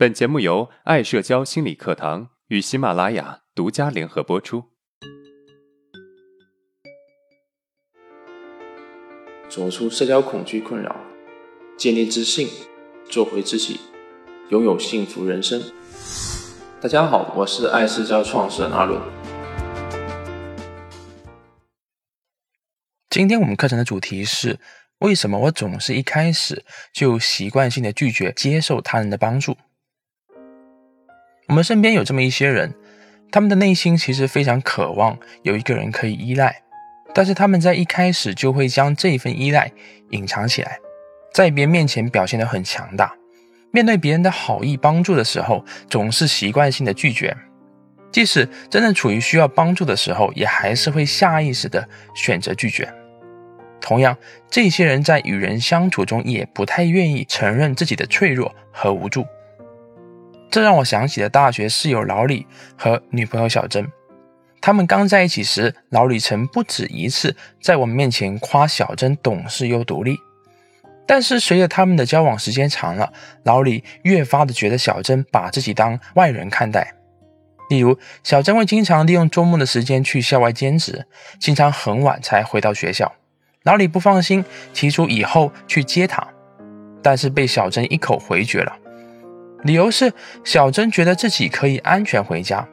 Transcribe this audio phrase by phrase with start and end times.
[0.00, 4.64] 本节目由爱社交心理课堂与喜马拉雅独家联合播出。
[9.50, 10.96] 走出社交恐惧困扰，
[11.76, 12.48] 建立自信，
[13.10, 13.78] 做回自己，
[14.48, 15.62] 拥有幸福人生。
[16.80, 18.98] 大家好，我是爱社交创始人阿伦。
[23.10, 24.58] 今天我们课程的主题是：
[25.00, 29.58] 为什么我总是一开始就习惯性的拒绝接受他人的帮助？
[31.50, 32.72] 我们身边有这么一些人，
[33.32, 36.62] 他们的内心其实非常渴望有一个人可以依赖，
[37.12, 39.72] 但是他们在一开始就会将这份依赖
[40.10, 40.78] 隐藏起来，
[41.34, 43.12] 在别人面前表现得很强大，
[43.72, 47.36] 面对别人的好意帮助的时候，总是习惯性的拒绝。
[48.12, 52.88] 即使真正处于需要帮助的时候，也还是会下意识的选择拒绝。
[53.80, 54.16] 同样，
[54.48, 59.26] 这些人在与人相处中也不太愿意承认自己的脆弱和无助。
[60.50, 62.46] 这让我想起了大学室友老李
[62.76, 63.86] 和女朋友小珍。
[64.60, 70.18] 他们刚在一起时，老李曾不止一次在我们面前夸小珍懂事又独立。
[71.06, 73.12] 但是随着他们的交往时间长了，
[73.44, 76.94] 老李越发的觉得小珍把自己当外人看待。
[77.68, 81.06] 例如，小珍会经常利用周末的时间去校外兼职，
[81.38, 83.12] 经常很晚才回到学校。
[83.62, 86.26] 老李不放心，提出以后去接她，
[87.02, 88.76] 但是被小珍一口回绝了。
[89.62, 90.12] 理由是
[90.44, 92.66] 小珍觉得自己可以安全回家。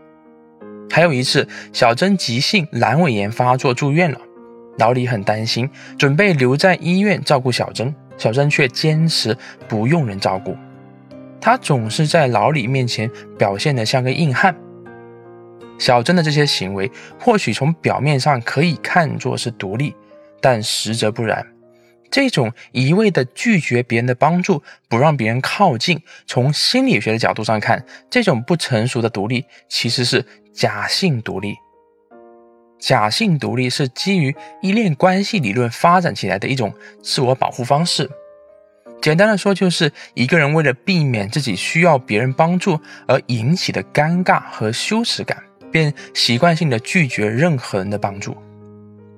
[0.89, 4.19] 还有一次，小珍急性阑尾炎发作住院了，
[4.77, 10.55] 老李很担心，准备留在医院照顾小珍，小珍却坚持不用人照顾。
[11.41, 14.55] 她总是在老李面前表现得像个硬汉。
[15.77, 19.93] 小珍的这些行为，或许从表面上可以看作是独立，
[20.41, 21.45] 但实则不然。
[22.09, 31.55] 这种一味的拒绝别人的帮助，不让别人靠近，从心理学的角度上看，这种不成熟的独立其实是假性独立。
[32.79, 38.09] 假性独立是基于依恋关系理论发展起来的一种自我保护方式。
[39.01, 45.43] 简单的说，就是一个人为了避免自己需要别人帮助而引起的尴尬和羞耻感。
[45.69, 48.35] 便习惯性的拒绝任何人的帮助，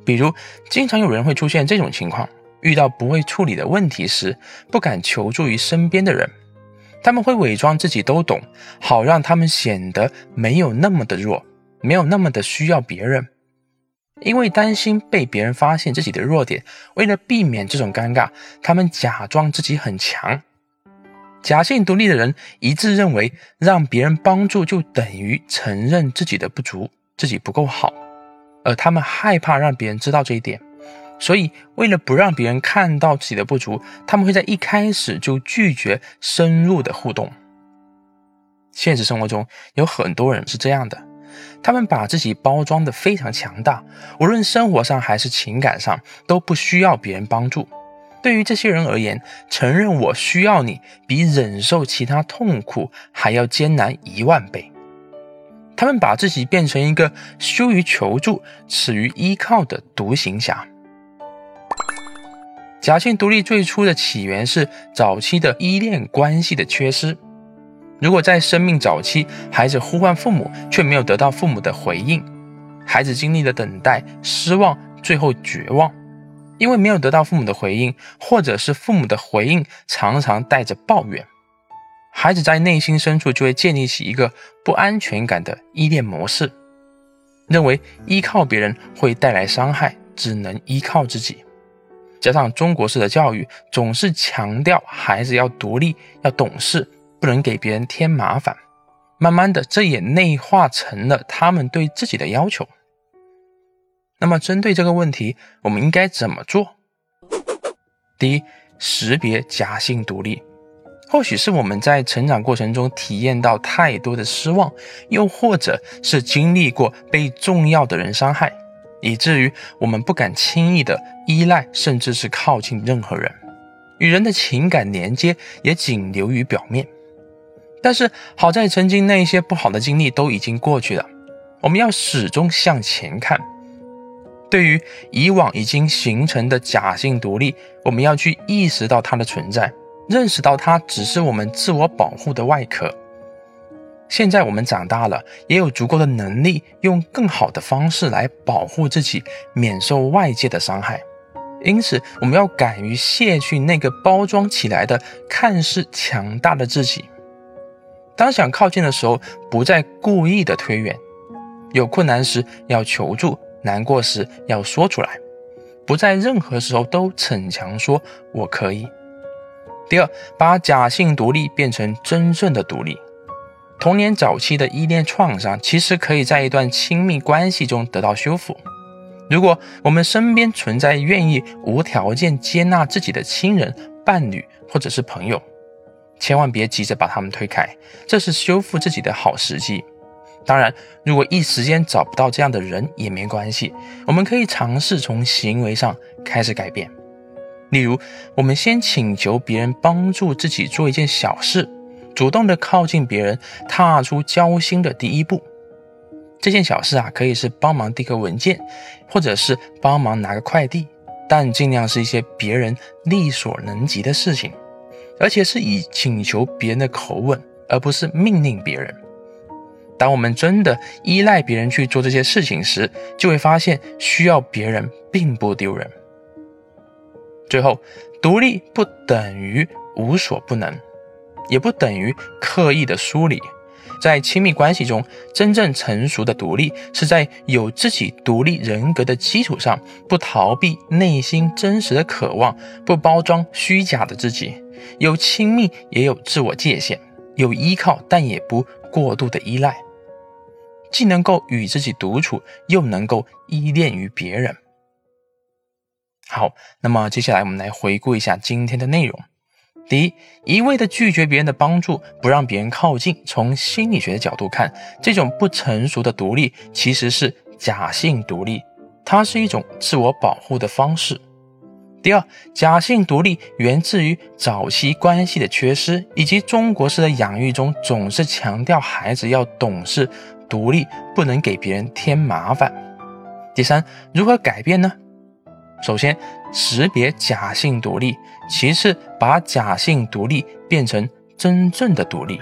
[0.04, 0.34] 比如，
[0.68, 2.28] 经常有人会出现这种情况：
[2.62, 4.38] 遇到不会处理的问题时，
[4.72, 6.30] 不敢求助于身边的人，
[7.04, 8.42] 他们会伪装自己都懂，
[8.80, 11.46] 好让他们显得没有那么的弱，
[11.82, 13.28] 没有那么的需要别人。
[14.22, 16.64] 因为担心被别人发现自己的弱点，
[16.96, 18.30] 为了避免这种尴尬，
[18.62, 20.42] 他们假装自己很强。
[21.42, 27.94] 假性独立的人一致认为，让别人帮助就等于承认自己的不足，自己不够好，
[28.66, 30.60] 而他们害怕让别人知道这一点，
[31.20, 37.32] 所以为了不让别人看到自己的不足，他们会在一开始就拒绝深入的互动。
[38.72, 40.98] 现实生活中有很多人是这样的，
[41.62, 43.84] 他们把自己包装的非常强大，
[44.20, 47.68] 无论生活上还是情感上都不需要别人帮助。
[48.22, 54.72] 对于这些人而言，承认我需要你，比忍受其他痛苦还要艰难一万倍。
[55.76, 60.68] 他们把自己变成一个羞于求助、耻于依靠的独行侠。
[62.82, 67.18] 假性独立最初的起源是早期的依恋关系的缺失。
[68.00, 72.24] 如果在生命早期，孩子呼唤父母却没有得到父母的回应，
[72.86, 75.92] 孩子经历了等待、失望，最后绝望。
[76.58, 81.26] 因为没有得到父母的回应，或者是父母的回应常常带着抱怨，
[82.12, 86.52] 孩子在内心深处就会建立起一个不安全感的依恋模式，
[87.48, 91.38] 认为依靠别人会带来伤害，只能依靠自己。
[92.20, 96.88] 加上中国式的教育总是强调孩子要独立、要懂事，
[97.20, 98.56] 不能给别人添麻烦，
[99.18, 102.68] 慢慢的这也内化成了他们对自己的要求。
[104.20, 106.76] 那么，针对这个问题，我们应该怎么做？
[108.18, 108.44] 第一，
[108.78, 110.44] 识别假性独立。
[111.08, 114.72] 或许是我们在成长过程中体验到太多的失望，
[115.08, 118.54] 又或者是经历过被重要的人伤害，
[119.02, 123.32] 以至于我们不敢轻易的依赖，甚至是靠近任何人，
[123.98, 126.86] 与人的情感连接也仅留于表面。
[127.82, 131.06] 但是好在曾经那些不好的经历都已经过去了，
[131.62, 133.40] 我们要始终向前看。
[134.52, 134.82] 对于
[135.12, 137.56] 以往已经形成的假性独立，
[137.86, 139.72] 我们要去意识到它的存在，
[140.10, 142.94] 认识到它只是我们自我保护的外壳。
[144.10, 149.24] 现在我们长大了，也有足够的能力，用更好的方式来保护自己，
[149.54, 151.00] 免受外界的伤害。
[151.62, 157.06] 因此，我们要敢于卸去那个包装起来的看似强大的自己。
[158.16, 159.22] 当想靠近的时候，
[159.52, 160.96] 不再故意的推远；
[161.74, 165.20] 有困难时要求助，难过时要说出来，
[165.86, 168.02] 不在任何时候都逞强说
[168.34, 168.88] “我可以”。
[169.88, 172.98] 第二，把假性独立变成真正的独立。
[173.80, 178.58] 童年早期的依恋创伤，其实可以在一段亲密关系中得到修复。
[179.30, 183.74] 如果我们身边存在愿意无条件接纳自己的亲人、
[184.06, 185.42] 伴侣或者是朋友，
[186.20, 187.66] 千万别急着把他们推开，
[188.06, 189.84] 这是修复自己的好时机。
[190.46, 190.74] 当然，
[191.06, 193.72] 如果一时间找不到这样的人也没关系，
[194.06, 196.90] 我们可以尝试从行为上开始改变。
[197.70, 197.98] 例如，
[198.36, 201.70] 我们先请求别人帮助自己做一件小事。
[202.20, 203.40] 主动的靠近别人，
[203.70, 205.42] 踏出交心的第一步。
[206.42, 208.60] 这件小事啊，可以是帮忙递个文件，
[209.10, 210.86] 或者是帮忙拿个快递，
[211.30, 212.76] 但尽量是一些别人
[213.06, 214.52] 力所能及的事情，
[215.18, 218.94] 而且是以请求别人的口吻，而不是命令别人。
[219.98, 225.90] 当我们真的依赖别人去做这些事情时，就会发现需要别人并不丢人。
[227.50, 227.80] 最后，
[228.22, 230.78] 独立不等于无所不能。
[231.50, 233.42] 也不等于刻意的疏离，
[234.02, 235.04] 在亲密关系中，
[235.34, 242.56] 真正成熟的独立是在有自己独立人格的基础上，不逃避内心真实的渴望，
[242.86, 244.64] 不包装虚假的自己，
[245.00, 247.00] 有亲密也有自我界限，
[247.36, 249.76] 有依靠但也不过度的依赖，
[250.92, 254.56] 既能够与自己独处，又能够依恋于别人。
[256.28, 259.20] 好，那么接下来我们来回顾一下今天的内容。
[259.90, 260.14] 第一，
[260.46, 263.20] 一味的拒绝别人的帮助，不让别人靠近。
[263.26, 264.72] 从心理学的角度看，
[265.02, 268.62] 这种不成熟的独立其实是假性独立，
[269.04, 271.20] 它是一种自我保护的方式。
[272.04, 280.08] 第二，假性独立源自于早期关系的缺失，以及中国式的养育中总是强调孩子要懂事、
[280.48, 280.86] 独立，
[281.16, 282.72] 不能给别人添麻烦。
[283.56, 283.84] 第三，
[284.14, 284.92] 如何改变呢？
[285.82, 286.16] 首先，
[286.52, 288.14] 识别假性独立；
[288.50, 292.40] 其次，把假性独立变成真正的独立。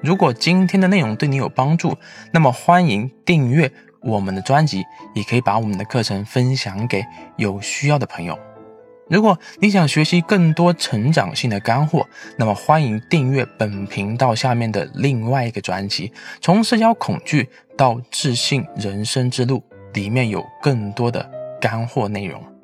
[0.00, 1.96] 如果今天的内容对你有帮助，
[2.32, 3.70] 那么欢迎订阅
[4.00, 4.84] 我们的专辑，
[5.14, 7.04] 也可以把我们的课程分享给
[7.36, 8.38] 有需要的朋友。
[9.08, 12.06] 如果你想学习更多成长性的干货，
[12.36, 16.08] 那么欢迎订阅本频道下面的另外一个专辑
[16.40, 19.62] 《从社交恐惧到自信人生之路》，
[19.94, 21.37] 里面有更多的。
[21.60, 22.57] 干货内容。